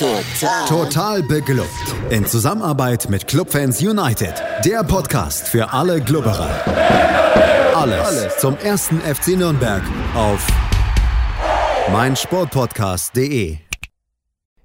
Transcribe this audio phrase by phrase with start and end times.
[0.00, 0.66] Total.
[0.66, 1.94] Total beglückt.
[2.08, 4.32] In Zusammenarbeit mit Clubfans United.
[4.64, 6.48] Der Podcast für alle Glubberer.
[7.74, 9.82] Alles, Alles zum ersten FC Nürnberg
[10.14, 10.46] auf
[11.92, 13.58] meinsportpodcast.de.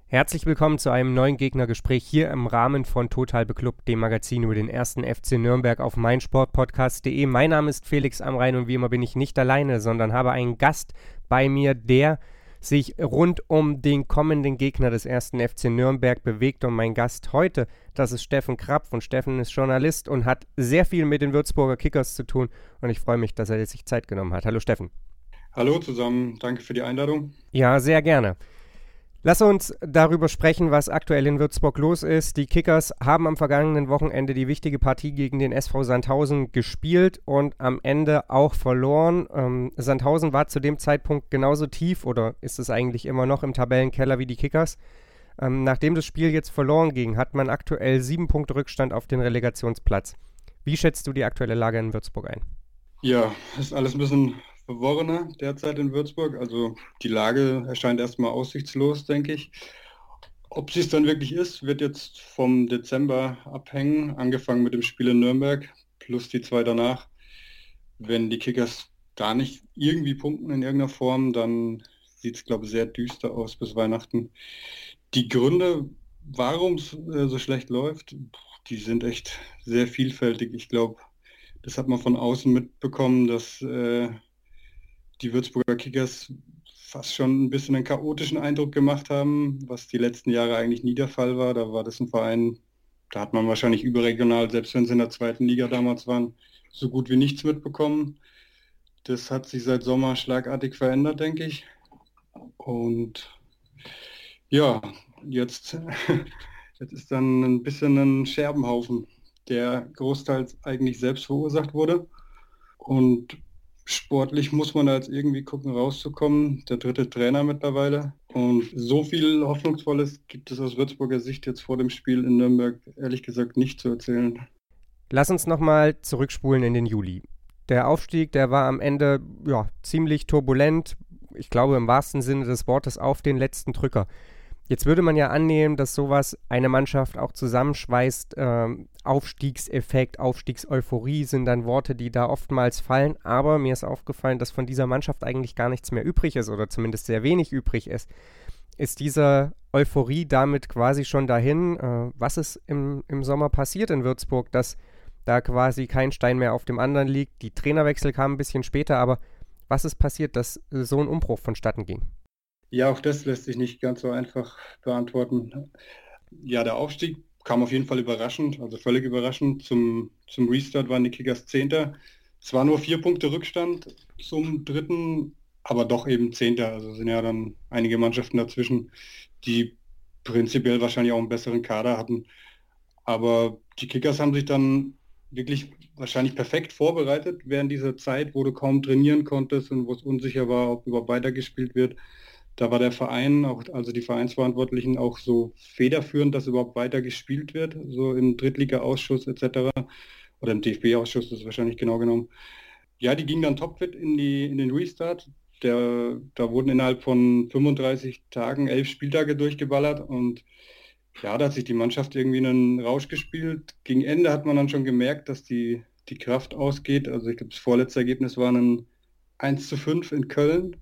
[0.06, 4.54] Herzlich willkommen zu einem neuen Gegnergespräch hier im Rahmen von Total Beklubbt, dem Magazin über
[4.54, 7.26] den ersten FC Nürnberg auf meinsportpodcast.de.
[7.26, 10.56] Mein Name ist Felix Amrein und wie immer bin ich nicht alleine, sondern habe einen
[10.56, 10.94] Gast
[11.28, 12.20] bei mir, der
[12.66, 16.64] sich rund um den kommenden Gegner des ersten FC Nürnberg bewegt.
[16.64, 18.92] Und mein Gast heute, das ist Steffen Krapf.
[18.92, 22.48] Und Steffen ist Journalist und hat sehr viel mit den Würzburger Kickers zu tun.
[22.80, 24.44] Und ich freue mich, dass er sich Zeit genommen hat.
[24.44, 24.90] Hallo Steffen.
[25.52, 27.32] Hallo zusammen, danke für die Einladung.
[27.50, 28.36] Ja, sehr gerne.
[29.26, 32.36] Lass uns darüber sprechen, was aktuell in Würzburg los ist.
[32.36, 37.56] Die Kickers haben am vergangenen Wochenende die wichtige Partie gegen den SV Sandhausen gespielt und
[37.58, 39.26] am Ende auch verloren.
[39.34, 43.52] Ähm, Sandhausen war zu dem Zeitpunkt genauso tief oder ist es eigentlich immer noch im
[43.52, 44.78] Tabellenkeller wie die Kickers.
[45.40, 49.20] Ähm, nachdem das Spiel jetzt verloren ging, hat man aktuell sieben Punkte Rückstand auf den
[49.20, 50.14] Relegationsplatz.
[50.62, 52.42] Wie schätzt du die aktuelle Lage in Würzburg ein?
[53.02, 56.36] Ja, ist alles ein bisschen verworrener derzeit in Würzburg.
[56.36, 59.50] Also die Lage erscheint erstmal aussichtslos, denke ich.
[60.50, 65.08] Ob sie es dann wirklich ist, wird jetzt vom Dezember abhängen, angefangen mit dem Spiel
[65.08, 67.08] in Nürnberg plus die zwei danach.
[67.98, 71.82] Wenn die Kickers gar nicht irgendwie punkten in irgendeiner Form, dann
[72.16, 74.30] sieht es, glaube ich, sehr düster aus bis Weihnachten.
[75.14, 75.88] Die Gründe,
[76.24, 78.16] warum es äh, so schlecht läuft,
[78.68, 80.52] die sind echt sehr vielfältig.
[80.54, 81.00] Ich glaube,
[81.62, 84.10] das hat man von außen mitbekommen, dass äh,
[85.22, 86.32] die Würzburger Kickers
[86.86, 90.94] fast schon ein bisschen einen chaotischen Eindruck gemacht haben, was die letzten Jahre eigentlich nie
[90.94, 91.52] der Fall war.
[91.54, 92.58] Da war das ein Verein,
[93.10, 96.34] da hat man wahrscheinlich überregional, selbst wenn sie in der zweiten Liga damals waren,
[96.70, 98.18] so gut wie nichts mitbekommen.
[99.04, 101.64] Das hat sich seit Sommer schlagartig verändert, denke ich.
[102.56, 103.28] Und
[104.48, 104.80] ja,
[105.24, 105.78] jetzt,
[106.78, 109.06] jetzt ist dann ein bisschen ein Scherbenhaufen,
[109.48, 112.06] der großteils eigentlich selbst verursacht wurde.
[112.78, 113.38] Und
[113.86, 116.64] sportlich muss man da jetzt irgendwie gucken, rauszukommen.
[116.68, 118.12] Der dritte Trainer mittlerweile.
[118.34, 122.78] Und so viel Hoffnungsvolles gibt es aus Würzburger Sicht jetzt vor dem Spiel in Nürnberg
[122.96, 124.46] ehrlich gesagt nicht zu erzählen.
[125.10, 127.22] Lass uns nochmal zurückspulen in den Juli.
[127.68, 130.96] Der Aufstieg, der war am Ende ja, ziemlich turbulent.
[131.34, 134.06] Ich glaube im wahrsten Sinne des Wortes auf den letzten Drücker.
[134.68, 138.34] Jetzt würde man ja annehmen, dass sowas eine Mannschaft auch zusammenschweißt.
[138.36, 143.16] Ähm, Aufstiegseffekt, Aufstiegseuphorie sind dann Worte, die da oftmals fallen.
[143.22, 146.68] Aber mir ist aufgefallen, dass von dieser Mannschaft eigentlich gar nichts mehr übrig ist oder
[146.68, 148.10] zumindest sehr wenig übrig ist.
[148.76, 151.78] Ist diese Euphorie damit quasi schon dahin?
[151.78, 154.76] Äh, was ist im, im Sommer passiert in Würzburg, dass
[155.24, 157.40] da quasi kein Stein mehr auf dem anderen liegt?
[157.42, 159.20] Die Trainerwechsel kamen ein bisschen später, aber
[159.68, 162.02] was ist passiert, dass so ein Umbruch vonstatten ging?
[162.70, 165.70] Ja, auch das lässt sich nicht ganz so einfach beantworten.
[166.30, 169.62] Ja, der Aufstieg kam auf jeden Fall überraschend, also völlig überraschend.
[169.62, 171.94] Zum, zum Restart waren die Kickers Zehnter.
[172.40, 173.86] Zwar nur vier Punkte Rückstand
[174.20, 176.72] zum dritten, aber doch eben Zehnter.
[176.72, 178.90] Also sind ja dann einige Mannschaften dazwischen,
[179.44, 179.78] die
[180.24, 182.26] prinzipiell wahrscheinlich auch einen besseren Kader hatten.
[183.04, 184.98] Aber die Kickers haben sich dann
[185.30, 190.02] wirklich wahrscheinlich perfekt vorbereitet während dieser Zeit, wo du kaum trainieren konntest und wo es
[190.02, 191.96] unsicher war, ob überhaupt weitergespielt wird
[192.56, 197.54] da war der Verein, auch, also die Vereinsverantwortlichen auch so federführend, dass überhaupt weiter gespielt
[197.54, 199.70] wird, so im Drittliga-Ausschuss etc.
[200.40, 202.28] Oder im DFB-Ausschuss, das ist wahrscheinlich genau genommen.
[202.98, 205.30] Ja, die gingen dann topfit in, die, in den Restart.
[205.62, 210.44] Der, da wurden innerhalb von 35 Tagen elf Spieltage durchgeballert und
[211.22, 213.74] ja, da hat sich die Mannschaft irgendwie einen Rausch gespielt.
[213.84, 217.08] Gegen Ende hat man dann schon gemerkt, dass die, die Kraft ausgeht.
[217.08, 218.86] Also ich glaube, das vorletzte Ergebnis war ein
[219.38, 220.76] 1 zu 5 in Köln.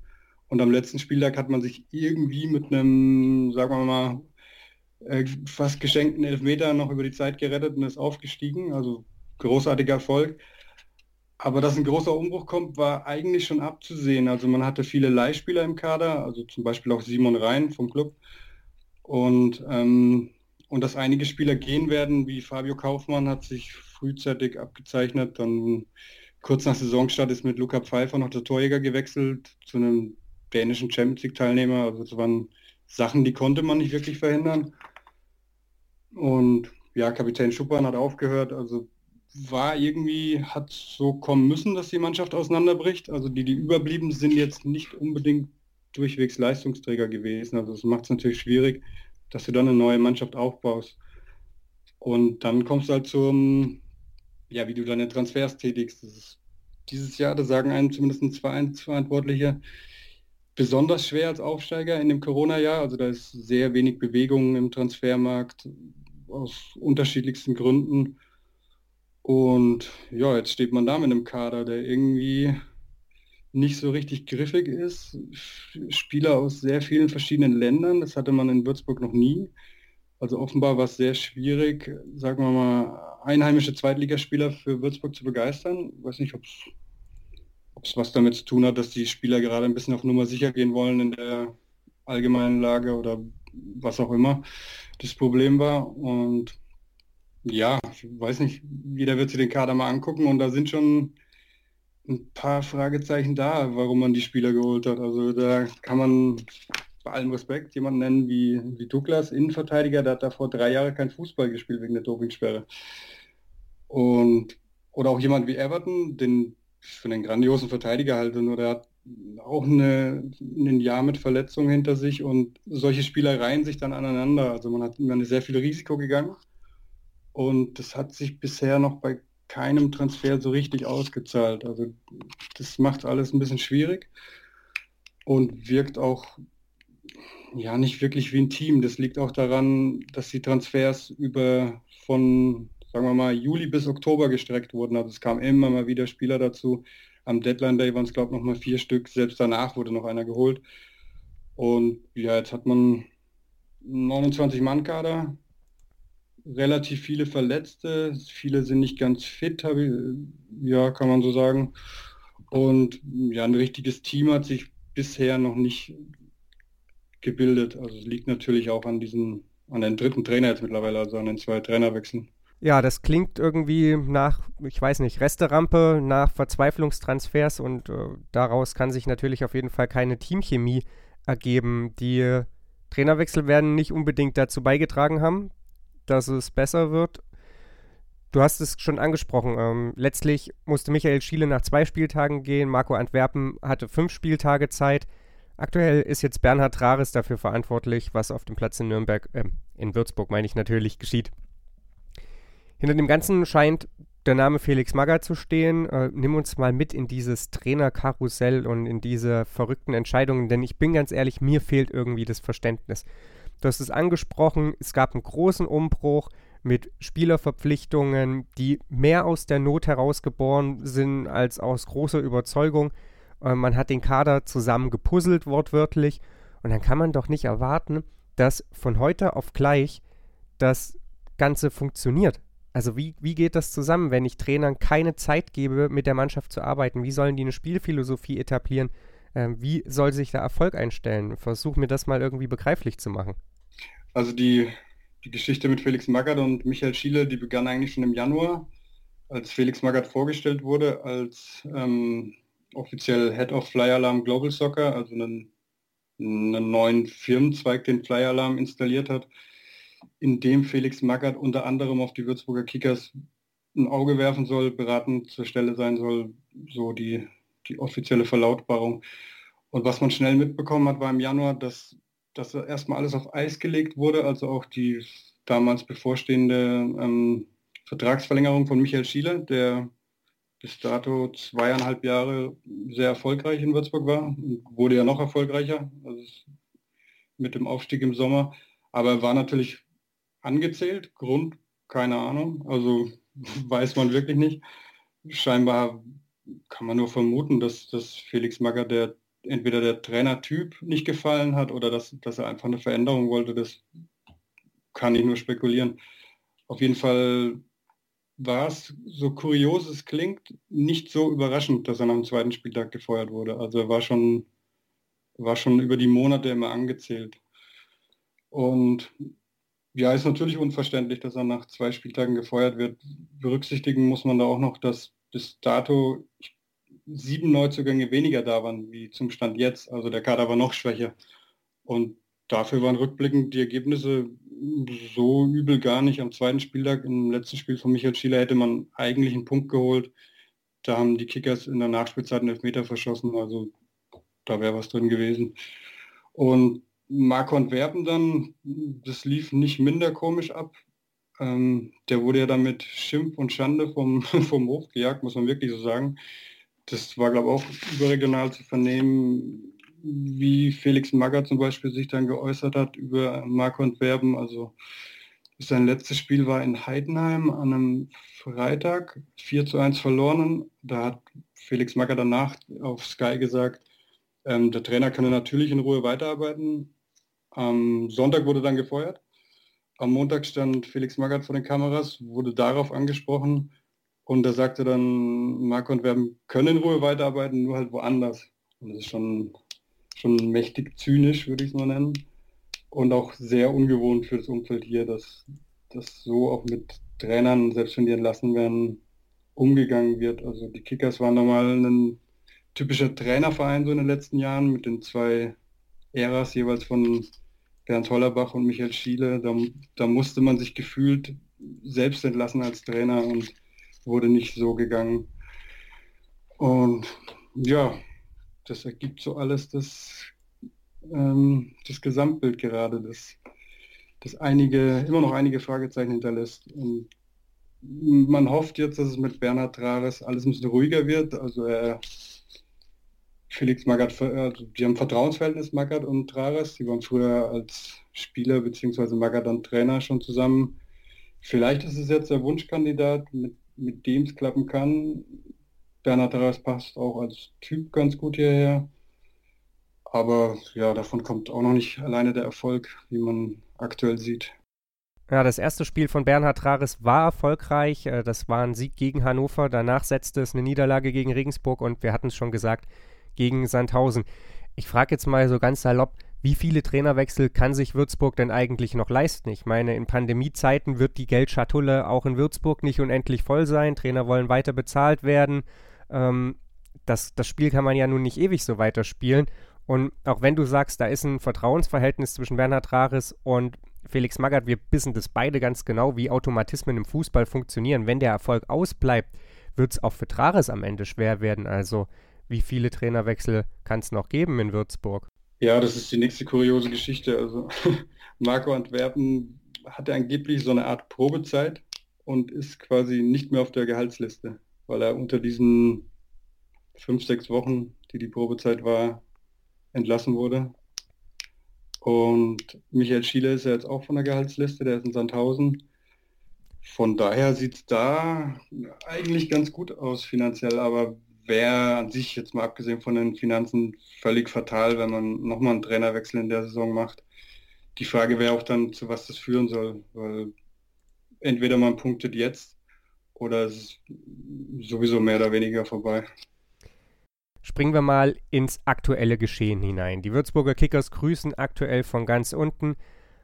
[0.55, 4.21] Und am letzten Spieltag hat man sich irgendwie mit einem, sagen wir mal,
[5.01, 8.73] äh, fast geschenkten Elfmeter noch über die Zeit gerettet und ist aufgestiegen.
[8.73, 9.05] Also
[9.39, 10.39] großartiger Erfolg.
[11.39, 14.29] Aber dass ein großer Umbruch kommt, war eigentlich schon abzusehen.
[14.29, 18.15] Also man hatte viele Leihspieler im Kader, also zum Beispiel auch Simon Rhein vom Club.
[19.03, 20.31] Und, ähm,
[20.69, 25.37] und dass einige Spieler gehen werden, wie Fabio Kaufmann, hat sich frühzeitig abgezeichnet.
[25.41, 25.87] Dann
[26.43, 30.17] kurz nach Saisonstart ist mit Luca Pfeiffer noch der Torjäger gewechselt zu einem
[30.55, 31.85] dänischen Champions League-Teilnehmer.
[31.85, 32.49] Also das waren
[32.87, 34.75] Sachen, die konnte man nicht wirklich verhindern.
[36.15, 38.53] Und ja, Kapitän Schuppan hat aufgehört.
[38.53, 38.89] Also
[39.35, 43.11] war irgendwie, hat so kommen müssen, dass die Mannschaft auseinanderbricht.
[43.11, 45.49] Also die, die überblieben, sind jetzt nicht unbedingt
[45.93, 47.59] durchwegs Leistungsträger gewesen.
[47.59, 48.83] Also das macht es natürlich schwierig,
[49.31, 50.97] dass du dann eine neue Mannschaft aufbaust.
[51.99, 53.81] Und dann kommst du halt zum,
[54.51, 56.05] ja, wie du deine Transfers tätigst.
[56.91, 59.61] dieses Jahr, da sagen einem zumindest zwei Verantwortliche,
[60.55, 62.81] besonders schwer als Aufsteiger in dem Corona-Jahr.
[62.81, 65.69] Also da ist sehr wenig Bewegung im Transfermarkt
[66.29, 68.19] aus unterschiedlichsten Gründen.
[69.23, 72.55] Und ja, jetzt steht man da mit einem Kader, der irgendwie
[73.53, 75.17] nicht so richtig griffig ist.
[75.89, 79.49] Spieler aus sehr vielen verschiedenen Ländern, das hatte man in Würzburg noch nie.
[80.19, 85.93] Also offenbar war es sehr schwierig, sagen wir mal, einheimische Zweitligaspieler für Würzburg zu begeistern.
[85.97, 86.65] Ich weiß nicht, ob es
[87.97, 90.75] was damit zu tun hat, dass die Spieler gerade ein bisschen auf Nummer sicher gehen
[90.75, 91.55] wollen in der
[92.05, 93.23] allgemeinen Lage oder
[93.53, 94.43] was auch immer
[95.01, 95.97] das Problem war.
[95.97, 96.55] Und
[97.45, 98.63] ja, ich weiß nicht,
[98.95, 101.15] jeder wird sich den Kader mal angucken und da sind schon
[102.09, 104.99] ein paar Fragezeichen da, warum man die Spieler geholt hat.
[104.99, 106.37] Also da kann man
[107.03, 110.95] bei allem Respekt jemanden nennen wie, wie Douglas, Innenverteidiger, der hat da vor drei Jahren
[110.95, 112.67] kein Fußball gespielt wegen der Dopingsperre.
[113.89, 114.59] Und
[114.93, 118.89] oder auch jemand wie Everton, den für einen grandiosen Verteidiger halte, nur der hat
[119.39, 124.53] auch eine, ein Jahr mit Verletzungen hinter sich und solche Spieler reihen sich dann aneinander.
[124.53, 126.37] Also man hat man ist sehr viel Risiko gegangen
[127.33, 131.65] und das hat sich bisher noch bei keinem Transfer so richtig ausgezahlt.
[131.65, 131.93] Also
[132.57, 134.09] das macht alles ein bisschen schwierig
[135.25, 136.39] und wirkt auch
[137.55, 138.83] ja nicht wirklich wie ein Team.
[138.83, 144.29] Das liegt auch daran, dass die Transfers über von, sagen wir mal, Juli bis Oktober
[144.29, 144.97] gestreckt wurden.
[144.97, 146.85] Also es kamen immer mal wieder Spieler dazu.
[147.25, 149.09] Am Deadline Day waren es, glaube ich, noch mal vier Stück.
[149.09, 150.63] Selbst danach wurde noch einer geholt.
[151.57, 153.05] Und ja, jetzt hat man
[153.81, 155.37] 29 Mann-Kader,
[156.47, 159.91] relativ viele Verletzte, viele sind nicht ganz fit, ich,
[160.63, 161.73] ja, kann man so sagen.
[162.51, 165.95] Und ja, ein richtiges Team hat sich bisher noch nicht
[167.23, 167.77] gebildet.
[167.77, 171.27] Also es liegt natürlich auch an diesen, an den dritten Trainer jetzt mittlerweile, also an
[171.27, 172.29] den zwei Trainerwechseln.
[172.65, 178.91] Ja, das klingt irgendwie nach, ich weiß nicht, Resterampe, nach Verzweiflungstransfers und äh, daraus kann
[178.91, 180.83] sich natürlich auf jeden Fall keine Teamchemie
[181.27, 181.95] ergeben.
[182.01, 182.41] Die
[182.89, 185.51] Trainerwechsel werden nicht unbedingt dazu beigetragen haben,
[186.07, 187.23] dass es besser wird.
[188.33, 189.57] Du hast es schon angesprochen.
[189.59, 192.71] Ähm, letztlich musste Michael Schiele nach zwei Spieltagen gehen.
[192.71, 195.07] Marco Antwerpen hatte fünf Spieltage Zeit.
[195.59, 199.45] Aktuell ist jetzt Bernhard Rares dafür verantwortlich, was auf dem Platz in Nürnberg, äh,
[199.77, 201.31] in Würzburg meine ich natürlich, geschieht.
[202.85, 203.89] Hinter dem Ganzen scheint
[204.27, 205.89] der Name Felix Magath zu stehen.
[205.89, 210.77] Äh, nimm uns mal mit in dieses Trainerkarussell und in diese verrückten Entscheidungen, denn ich
[210.77, 213.07] bin ganz ehrlich, mir fehlt irgendwie das Verständnis.
[213.63, 216.29] Du hast es angesprochen, es gab einen großen Umbruch
[216.63, 222.93] mit Spielerverpflichtungen, die mehr aus der Not herausgeboren sind als aus großer Überzeugung.
[223.43, 226.21] Äh, man hat den Kader zusammen gepuzzelt, wortwörtlich.
[226.63, 228.05] Und dann kann man doch nicht erwarten,
[228.37, 230.03] dass von heute auf gleich
[230.59, 230.99] das
[231.39, 232.43] Ganze funktioniert.
[232.75, 236.53] Also wie, wie geht das zusammen, wenn ich Trainern keine Zeit gebe, mit der Mannschaft
[236.53, 237.05] zu arbeiten?
[237.05, 238.91] Wie sollen die eine Spielphilosophie etablieren?
[239.37, 241.37] Ähm, wie soll sich da Erfolg einstellen?
[241.37, 243.37] Versuch mir das mal irgendwie begreiflich zu machen.
[244.13, 244.69] Also die,
[245.25, 248.69] die Geschichte mit Felix Magath und Michael Schiele, die begann eigentlich schon im Januar,
[249.29, 252.35] als Felix Magath vorgestellt wurde als ähm,
[252.75, 255.53] offiziell Head of Fly Alarm Global Soccer, also einen,
[256.19, 259.29] einen neuen Firmenzweig, den Fly Alarm installiert hat,
[260.21, 263.13] in dem Felix Magath unter anderem auf die Würzburger Kickers
[263.77, 266.33] ein Auge werfen soll, beratend zur Stelle sein soll,
[266.73, 267.27] so die,
[267.69, 269.03] die offizielle Verlautbarung.
[269.71, 271.97] Und was man schnell mitbekommen hat, war im Januar, dass,
[272.35, 275.05] dass erstmal alles auf Eis gelegt wurde, also auch die
[275.45, 276.55] damals bevorstehende
[277.01, 277.47] ähm,
[277.87, 279.91] Vertragsverlängerung von Michael Schiele, der
[280.61, 282.57] bis dato zweieinhalb Jahre
[282.89, 284.35] sehr erfolgreich in Würzburg war
[284.71, 286.23] wurde ja noch erfolgreicher also
[287.37, 288.55] mit dem Aufstieg im Sommer.
[288.91, 289.84] Aber er war natürlich
[290.45, 291.57] angezählt, Grund,
[291.89, 293.11] keine Ahnung, also
[293.69, 294.63] weiß man wirklich nicht.
[295.29, 296.05] Scheinbar
[296.69, 301.71] kann man nur vermuten, dass, dass Felix Magger der entweder der Trainertyp nicht gefallen hat
[301.71, 303.55] oder dass, dass er einfach eine Veränderung wollte.
[303.55, 303.83] Das
[304.95, 306.01] kann ich nur spekulieren.
[306.67, 307.61] Auf jeden Fall
[308.37, 312.91] war es, so kurios es klingt, nicht so überraschend, dass er nach dem zweiten Spieltag
[312.91, 313.59] gefeuert wurde.
[313.59, 314.47] Also er war schon,
[315.37, 317.41] war schon über die Monate immer angezählt.
[318.51, 319.13] Und
[319.95, 323.01] ja, ist natürlich unverständlich, dass er nach zwei Spieltagen gefeuert wird.
[323.41, 326.27] Berücksichtigen muss man da auch noch, dass bis dato
[327.07, 329.91] sieben Neuzugänge weniger da waren, wie zum Stand jetzt.
[329.93, 331.15] Also der Kader war noch schwächer.
[331.85, 332.17] Und
[332.49, 334.29] dafür waren rückblickend die Ergebnisse
[335.15, 336.21] so übel gar nicht.
[336.21, 340.13] Am zweiten Spieltag, im letzten Spiel von Michael Schieler, hätte man eigentlich einen Punkt geholt.
[340.83, 343.37] Da haben die Kickers in der Nachspielzeit einen Elfmeter verschossen.
[343.37, 343.71] Also
[344.45, 345.55] da wäre was drin gewesen.
[346.33, 346.83] Und
[347.17, 350.75] Marco und Werben dann, das lief nicht minder komisch ab.
[351.41, 355.47] Ähm, der wurde ja dann mit Schimpf und Schande vom, vom Hof gejagt, muss man
[355.47, 356.17] wirklich so sagen.
[356.87, 362.27] Das war, glaube ich, auch überregional zu vernehmen wie Felix Magger zum Beispiel sich dann
[362.27, 364.37] geäußert hat über Marco und Werben.
[364.37, 364.75] Also
[365.59, 370.71] sein letztes Spiel war in Heidenheim an einem Freitag, 4 zu 1 verloren.
[370.83, 371.23] Da hat
[371.55, 373.81] Felix Magger danach auf Sky gesagt,
[374.45, 376.94] ähm, der Trainer könne natürlich in Ruhe weiterarbeiten.
[377.55, 379.21] Am Sonntag wurde dann gefeuert.
[379.99, 383.71] Am Montag stand Felix Magath vor den Kameras, wurde darauf angesprochen
[384.25, 388.49] und da sagte dann, Marco und Werben können Ruhe weiterarbeiten, nur halt woanders.
[388.81, 389.53] Und das ist schon,
[390.17, 392.13] schon mächtig zynisch, würde ich es mal nennen.
[392.91, 395.45] Und auch sehr ungewohnt für das Umfeld hier, dass
[395.91, 399.01] das so auch mit Trainern, selbst wenn die entlassen werden,
[399.55, 400.43] umgegangen wird.
[400.45, 402.19] Also die Kickers waren nochmal ein
[402.75, 405.55] typischer Trainerverein so in den letzten Jahren mit den zwei
[406.13, 407.25] Äras jeweils von
[407.87, 409.41] Bernd Hollerbach und Michael Schiele.
[409.41, 409.55] Da,
[409.97, 411.35] da musste man sich gefühlt
[411.83, 413.53] selbst entlassen als Trainer und
[414.05, 415.29] wurde nicht so gegangen.
[416.59, 417.07] Und
[417.55, 417.95] ja,
[418.67, 420.25] das ergibt so alles das,
[421.13, 423.37] ähm, das Gesamtbild gerade, das,
[424.21, 426.67] das einige, immer noch einige Fragezeichen hinterlässt.
[426.73, 427.09] Und
[427.83, 431.35] man hofft jetzt, dass es mit Bernhard Trares alles ein bisschen ruhiger wird.
[431.35, 432.01] Also er
[433.55, 436.75] Felix Magath, also die haben Vertrauensverhältnis, Magath und Trares.
[436.75, 439.15] Die waren früher als Spieler bzw.
[439.15, 440.81] Magath dann Trainer schon zusammen.
[441.41, 445.25] Vielleicht ist es jetzt der Wunschkandidat, mit, mit dem es klappen kann.
[446.03, 448.89] Bernhard Trares passt auch als Typ ganz gut hierher.
[450.05, 454.53] Aber ja, davon kommt auch noch nicht alleine der Erfolg, wie man aktuell sieht.
[455.31, 458.07] Ja, das erste Spiel von Bernhard Trares war erfolgreich.
[458.07, 459.69] Äh, das war ein Sieg gegen Hannover.
[459.69, 462.87] Danach setzte es eine Niederlage gegen Regensburg und wir hatten es schon gesagt,
[463.37, 464.25] gegen Sandhausen.
[464.77, 468.95] Ich frage jetzt mal so ganz salopp, wie viele Trainerwechsel kann sich Würzburg denn eigentlich
[468.95, 469.49] noch leisten?
[469.49, 473.97] Ich meine, in Pandemiezeiten wird die Geldschatulle auch in Würzburg nicht unendlich voll sein.
[473.97, 475.63] Trainer wollen weiter bezahlt werden.
[476.11, 476.57] Ähm,
[477.07, 479.47] das, das Spiel kann man ja nun nicht ewig so weiterspielen.
[479.87, 484.67] Und auch wenn du sagst, da ist ein Vertrauensverhältnis zwischen Bernhard Rares und Felix Magath,
[484.67, 488.07] wir wissen das beide ganz genau, wie Automatismen im Fußball funktionieren.
[488.07, 489.31] Wenn der Erfolg ausbleibt,
[489.77, 491.67] wird es auch für Trares am Ende schwer werden.
[491.67, 492.07] Also
[492.49, 495.29] wie viele Trainerwechsel kann es noch geben in Würzburg?
[495.61, 497.39] Ja, das ist die nächste kuriose Geschichte.
[497.39, 497.69] Also
[498.39, 501.83] Marco Antwerpen hatte angeblich so eine Art Probezeit
[502.25, 506.11] und ist quasi nicht mehr auf der Gehaltsliste, weil er unter diesen
[506.97, 509.23] fünf, sechs Wochen, die die Probezeit war,
[509.93, 510.73] entlassen wurde.
[512.01, 515.83] Und Michael Schiele ist ja jetzt auch von der Gehaltsliste, der ist in Sandhausen.
[516.83, 518.55] Von daher sieht es da
[519.07, 523.97] eigentlich ganz gut aus finanziell, aber wäre an sich jetzt mal abgesehen von den Finanzen
[524.21, 527.23] völlig fatal, wenn man nochmal einen Trainerwechsel in der Saison macht.
[527.99, 530.53] Die Frage wäre auch dann, zu was das führen soll, weil
[531.41, 532.77] entweder man punktet jetzt
[533.35, 534.01] oder es ist
[534.81, 536.25] sowieso mehr oder weniger vorbei.
[537.63, 540.23] Springen wir mal ins aktuelle Geschehen hinein.
[540.23, 542.97] Die Würzburger Kickers grüßen aktuell von ganz unten,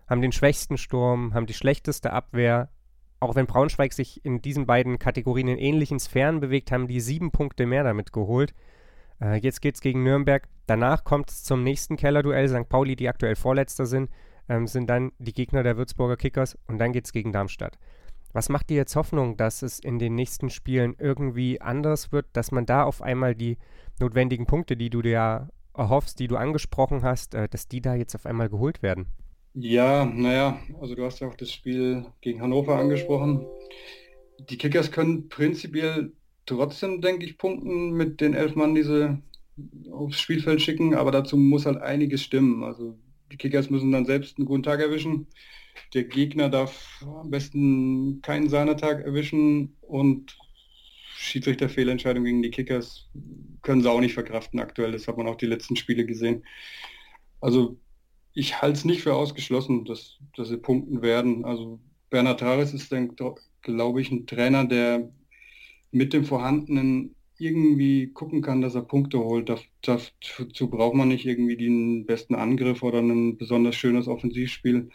[0.08, 2.70] haben den schwächsten Sturm, haben die schlechteste Abwehr,
[3.20, 7.30] auch wenn Braunschweig sich in diesen beiden Kategorien in ähnlichen Sphären bewegt, haben die sieben
[7.30, 8.54] Punkte mehr damit geholt.
[9.20, 10.48] Äh, jetzt geht es gegen Nürnberg.
[10.66, 12.48] Danach kommt es zum nächsten Kellerduell.
[12.48, 12.68] St.
[12.68, 14.10] Pauli, die aktuell Vorletzter sind,
[14.48, 17.78] ähm, sind dann die Gegner der Würzburger Kickers und dann geht es gegen Darmstadt.
[18.32, 22.52] Was macht dir jetzt Hoffnung, dass es in den nächsten Spielen irgendwie anders wird, dass
[22.52, 23.58] man da auf einmal die
[23.98, 28.14] notwendigen Punkte, die du dir erhoffst, die du angesprochen hast, äh, dass die da jetzt
[28.14, 29.06] auf einmal geholt werden?
[29.54, 33.46] Ja, naja, also du hast ja auch das Spiel gegen Hannover angesprochen.
[34.48, 36.12] Die Kickers können prinzipiell
[36.46, 39.18] trotzdem, denke ich, punkten mit den elf Mann, die sie
[39.90, 42.62] aufs Spielfeld schicken, aber dazu muss halt einiges stimmen.
[42.62, 42.96] Also
[43.32, 45.26] die Kickers müssen dann selbst einen guten Tag erwischen.
[45.94, 50.38] Der Gegner darf am besten keinen Sahnetag erwischen und
[51.16, 53.10] Schiedsrichterfehlentscheidung gegen die Kickers
[53.62, 54.92] können sie auch nicht verkraften aktuell.
[54.92, 56.44] Das hat man auch die letzten Spiele gesehen.
[57.40, 57.78] Also
[58.32, 61.44] ich halte es nicht für ausgeschlossen, dass, dass sie punkten werden.
[61.44, 62.92] Also Bernhard Tares ist
[63.62, 65.10] glaube ich, ein Trainer, der
[65.90, 69.50] mit dem Vorhandenen irgendwie gucken kann, dass er Punkte holt.
[69.82, 74.90] Dazu braucht man nicht irgendwie den besten Angriff oder ein besonders schönes Offensivspiel.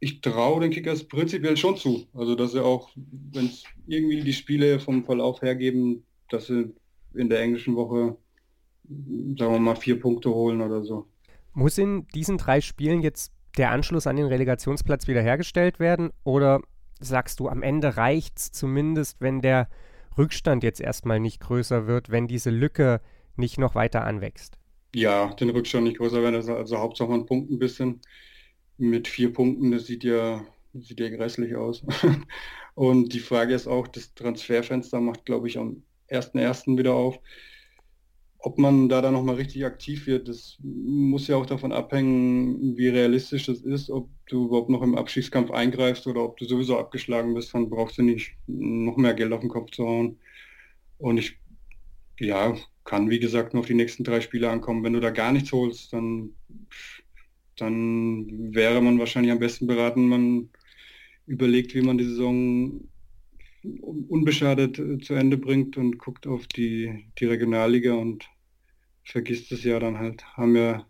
[0.00, 2.06] Ich traue den Kickers prinzipiell schon zu.
[2.14, 6.72] Also dass sie auch, wenn es irgendwie die Spiele vom Verlauf hergeben, dass sie
[7.14, 8.16] in der englischen Woche,
[8.84, 11.09] sagen wir mal, vier Punkte holen oder so.
[11.52, 16.10] Muss in diesen drei Spielen jetzt der Anschluss an den Relegationsplatz wiederhergestellt werden?
[16.24, 16.60] Oder
[17.00, 19.68] sagst du, am Ende reicht es zumindest, wenn der
[20.16, 23.00] Rückstand jetzt erstmal nicht größer wird, wenn diese Lücke
[23.36, 24.58] nicht noch weiter anwächst?
[24.94, 28.00] Ja, den Rückstand nicht größer werden, also, Hauptsache man Punkt ein bisschen.
[28.76, 31.84] Mit vier Punkten, das sieht ja, sieht ja grässlich aus.
[32.74, 36.78] Und die Frage ist auch, das Transferfenster macht, glaube ich, am 1.1.
[36.78, 37.18] wieder auf
[38.42, 42.88] ob man da dann nochmal richtig aktiv wird, das muss ja auch davon abhängen, wie
[42.88, 47.34] realistisch das ist, ob du überhaupt noch im Abschiedskampf eingreifst oder ob du sowieso abgeschlagen
[47.34, 50.18] bist, dann brauchst du nicht noch mehr Geld auf den Kopf zu hauen.
[50.98, 51.38] Und ich,
[52.20, 54.84] ja, kann wie gesagt nur auf die nächsten drei Spiele ankommen.
[54.84, 56.34] Wenn du da gar nichts holst, dann,
[57.56, 60.50] dann wäre man wahrscheinlich am besten beraten, man
[61.26, 62.89] überlegt, wie man die Saison
[63.62, 68.28] unbeschadet äh, zu Ende bringt und guckt auf die, die Regionalliga und
[69.04, 70.24] vergisst das Jahr dann halt.
[70.36, 70.86] Haben ja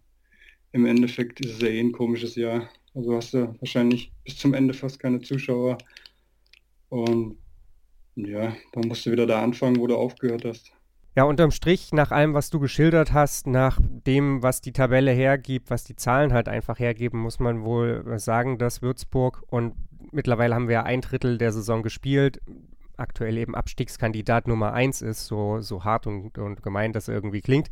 [0.72, 2.68] im Endeffekt ist es ja eh ein komisches Jahr.
[2.94, 5.78] Also hast du wahrscheinlich bis zum Ende fast keine Zuschauer.
[6.88, 7.38] Und
[8.16, 10.72] ja, dann musst du wieder da anfangen, wo du aufgehört hast.
[11.16, 15.68] Ja, unterm Strich, nach allem, was du geschildert hast, nach dem, was die Tabelle hergibt,
[15.68, 19.74] was die Zahlen halt einfach hergeben, muss man wohl sagen, dass Würzburg und
[20.12, 22.40] mittlerweile haben wir ein Drittel der Saison gespielt,
[22.96, 27.70] aktuell eben Abstiegskandidat Nummer eins ist, so, so hart und, und gemein das irgendwie klingt.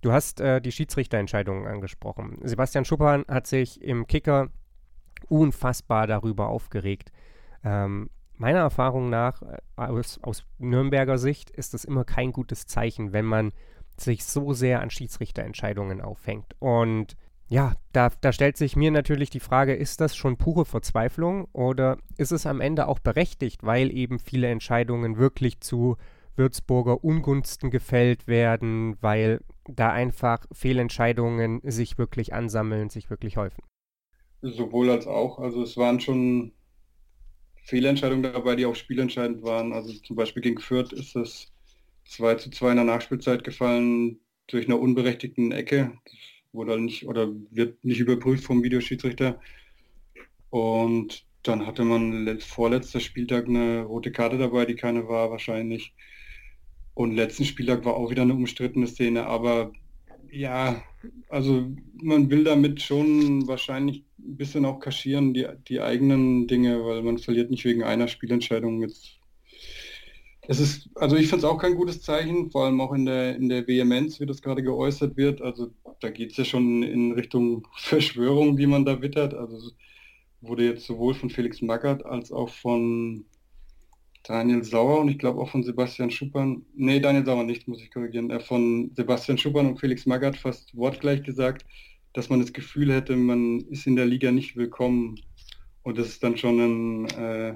[0.00, 2.38] Du hast äh, die Schiedsrichterentscheidungen angesprochen.
[2.42, 4.48] Sebastian Schuppan hat sich im Kicker
[5.28, 7.10] unfassbar darüber aufgeregt.
[7.64, 13.12] Ähm, meiner Erfahrung nach, äh, aus, aus Nürnberger Sicht, ist das immer kein gutes Zeichen,
[13.12, 13.52] wenn man
[13.96, 16.54] sich so sehr an Schiedsrichterentscheidungen aufhängt.
[16.58, 17.16] Und
[17.48, 21.98] ja, da, da stellt sich mir natürlich die Frage, ist das schon pure Verzweiflung oder
[22.16, 25.96] ist es am Ende auch berechtigt, weil eben viele Entscheidungen wirklich zu
[26.36, 33.62] Würzburger Ungunsten gefällt werden, weil da einfach Fehlentscheidungen sich wirklich ansammeln, sich wirklich häufen?
[34.42, 35.38] Sowohl als auch.
[35.38, 36.52] Also es waren schon
[37.62, 39.72] Fehlentscheidungen dabei, die auch spielentscheidend waren.
[39.72, 41.52] Also zum Beispiel gegen Fürth ist es
[42.06, 45.92] 2 zu 2 in der Nachspielzeit gefallen durch eine unberechtigten Ecke
[46.54, 49.40] wurde nicht oder wird nicht überprüft vom Videoschiedsrichter.
[50.50, 55.92] Und dann hatte man vorletzter Spieltag eine rote Karte dabei, die keine war wahrscheinlich.
[56.94, 59.72] Und letzten Spieltag war auch wieder eine umstrittene Szene, aber
[60.30, 60.82] ja,
[61.28, 61.70] also
[62.02, 67.18] man will damit schon wahrscheinlich ein bisschen auch kaschieren, die, die eigenen Dinge, weil man
[67.18, 69.13] verliert nicht wegen einer Spielentscheidung jetzt
[70.46, 73.36] es ist, also ich finde es auch kein gutes Zeichen, vor allem auch in der,
[73.36, 75.40] in der Vehemenz, wie das gerade geäußert wird.
[75.40, 79.34] Also da geht es ja schon in Richtung Verschwörung, die man da wittert.
[79.34, 79.72] Also
[80.40, 83.24] wurde jetzt sowohl von Felix Magath als auch von
[84.24, 87.90] Daniel Sauer und ich glaube auch von Sebastian Schuppern, nee, Daniel Sauer nicht, muss ich
[87.90, 91.66] korrigieren, äh, von Sebastian Schuppern und Felix Magath fast wortgleich gesagt,
[92.14, 95.20] dass man das Gefühl hätte, man ist in der Liga nicht willkommen.
[95.82, 97.54] Und das ist dann schon ein, äh,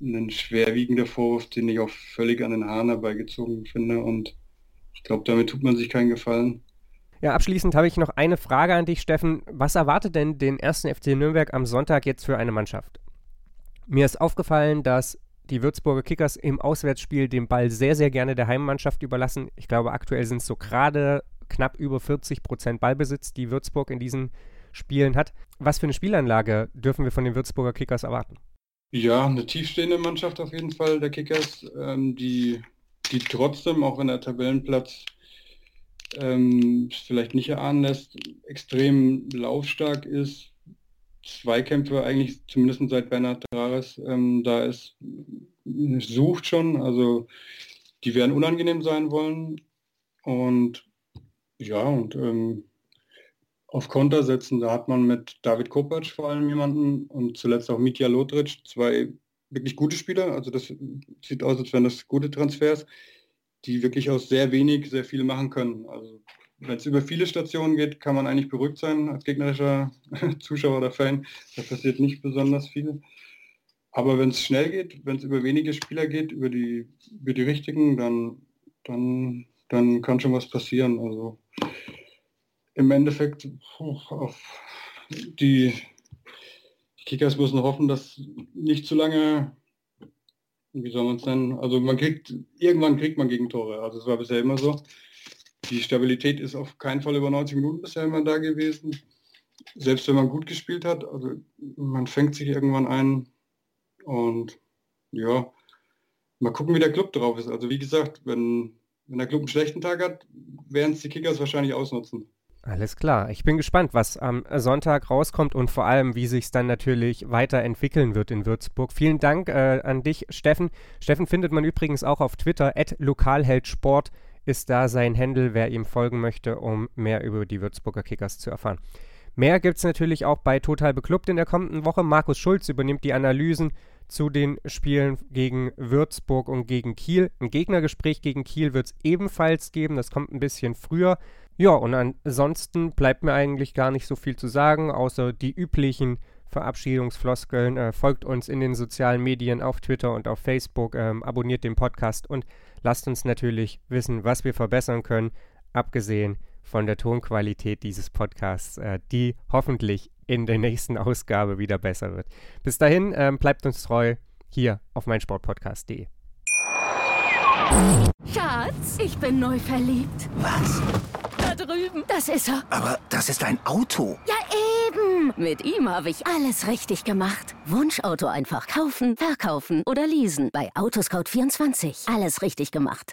[0.00, 3.98] ein schwerwiegender Vorwurf, den ich auch völlig an den Haaren herbeigezogen finde.
[4.00, 4.36] Und
[4.94, 6.62] ich glaube, damit tut man sich keinen Gefallen.
[7.22, 9.42] Ja, abschließend habe ich noch eine Frage an dich, Steffen.
[9.50, 12.98] Was erwartet denn den ersten FC Nürnberg am Sonntag jetzt für eine Mannschaft?
[13.86, 15.18] Mir ist aufgefallen, dass
[15.50, 19.50] die Würzburger Kickers im Auswärtsspiel den Ball sehr, sehr gerne der Heimmannschaft überlassen.
[19.56, 23.98] Ich glaube, aktuell sind es so gerade knapp über 40 Prozent Ballbesitz, die Würzburg in
[23.98, 24.30] diesen
[24.72, 25.34] Spielen hat.
[25.58, 28.36] Was für eine Spielanlage dürfen wir von den Würzburger Kickers erwarten?
[28.92, 32.60] Ja, eine tiefstehende Mannschaft auf jeden Fall der Kickers, ähm, die,
[33.12, 35.04] die trotzdem, auch wenn der Tabellenplatz
[36.16, 40.52] ähm, vielleicht nicht erahnen lässt, extrem laufstark ist.
[41.24, 44.96] Zweikämpfe eigentlich, zumindest seit Bernhard Trares, ähm, da ist,
[45.64, 47.28] sucht schon, also
[48.02, 49.60] die werden unangenehm sein wollen.
[50.24, 50.84] Und
[51.58, 52.64] ja, und ähm,
[53.72, 54.60] auf Konter setzen.
[54.60, 59.08] Da hat man mit David Kopac vor allem jemanden und zuletzt auch Mitja Lotric, zwei
[59.50, 60.32] wirklich gute Spieler.
[60.32, 60.72] Also das
[61.22, 62.86] sieht aus, als wären das gute Transfers,
[63.64, 65.86] die wirklich aus sehr wenig sehr viel machen können.
[65.88, 66.20] Also
[66.58, 69.92] wenn es über viele Stationen geht, kann man eigentlich beruhigt sein als gegnerischer
[70.40, 71.26] Zuschauer oder Fan.
[71.56, 73.00] Da passiert nicht besonders viel.
[73.92, 77.42] Aber wenn es schnell geht, wenn es über wenige Spieler geht, über die, über die
[77.42, 78.42] richtigen, dann,
[78.84, 81.00] dann, dann kann schon was passieren.
[81.00, 81.38] Also
[82.74, 84.60] im Endeffekt auf
[85.10, 85.74] die
[87.06, 88.20] Kickers müssen hoffen, dass
[88.54, 89.56] nicht zu lange,
[90.72, 94.16] wie soll man es nennen, also man kriegt, irgendwann kriegt man Gegentore, also es war
[94.16, 94.82] bisher immer so.
[95.70, 98.96] Die Stabilität ist auf keinen Fall über 90 Minuten bisher immer da gewesen.
[99.74, 101.32] Selbst wenn man gut gespielt hat, also
[101.76, 103.28] man fängt sich irgendwann ein
[104.04, 104.58] und
[105.12, 105.52] ja,
[106.38, 107.48] mal gucken, wie der Club drauf ist.
[107.48, 110.26] Also wie gesagt, wenn, wenn der Club einen schlechten Tag hat,
[110.68, 112.32] werden es die Kickers wahrscheinlich ausnutzen.
[112.62, 113.30] Alles klar.
[113.30, 117.30] Ich bin gespannt, was am Sonntag rauskommt und vor allem, wie sich es dann natürlich
[117.30, 118.92] weiterentwickeln wird in Würzburg.
[118.92, 120.70] Vielen Dank äh, an dich, Steffen.
[121.00, 122.74] Steffen findet man übrigens auch auf Twitter.
[122.98, 124.10] Lokalheldsport
[124.44, 128.50] ist da sein Händel, wer ihm folgen möchte, um mehr über die Würzburger Kickers zu
[128.50, 128.78] erfahren.
[129.36, 132.02] Mehr gibt es natürlich auch bei Total Beklubbt in der kommenden Woche.
[132.02, 133.72] Markus Schulz übernimmt die Analysen
[134.10, 137.30] zu den Spielen gegen Würzburg und gegen Kiel.
[137.40, 139.96] Ein Gegnergespräch gegen Kiel wird es ebenfalls geben.
[139.96, 141.18] Das kommt ein bisschen früher.
[141.56, 146.18] Ja, und ansonsten bleibt mir eigentlich gar nicht so viel zu sagen, außer die üblichen
[146.48, 147.76] Verabschiedungsfloskeln.
[147.76, 151.76] Äh, folgt uns in den sozialen Medien auf Twitter und auf Facebook, ähm, abonniert den
[151.76, 152.44] Podcast und
[152.82, 155.30] lasst uns natürlich wissen, was wir verbessern können,
[155.72, 156.38] abgesehen
[156.70, 162.26] von der Tonqualität dieses Podcasts, äh, die hoffentlich in der nächsten Ausgabe wieder besser wird.
[162.62, 164.14] Bis dahin, ähm, bleibt uns treu
[164.48, 166.06] hier auf meinsportpodcast.de.
[168.32, 170.28] Schatz, ich bin neu verliebt.
[170.36, 170.82] Was?
[171.38, 172.04] Da drüben.
[172.06, 172.62] Das ist er.
[172.70, 174.18] Aber das ist ein Auto.
[174.26, 174.34] Ja,
[174.88, 175.32] eben.
[175.36, 177.54] Mit ihm habe ich alles richtig gemacht.
[177.66, 180.50] Wunschauto einfach kaufen, verkaufen oder leasen.
[180.52, 182.12] Bei Autoscout24.
[182.12, 183.12] Alles richtig gemacht.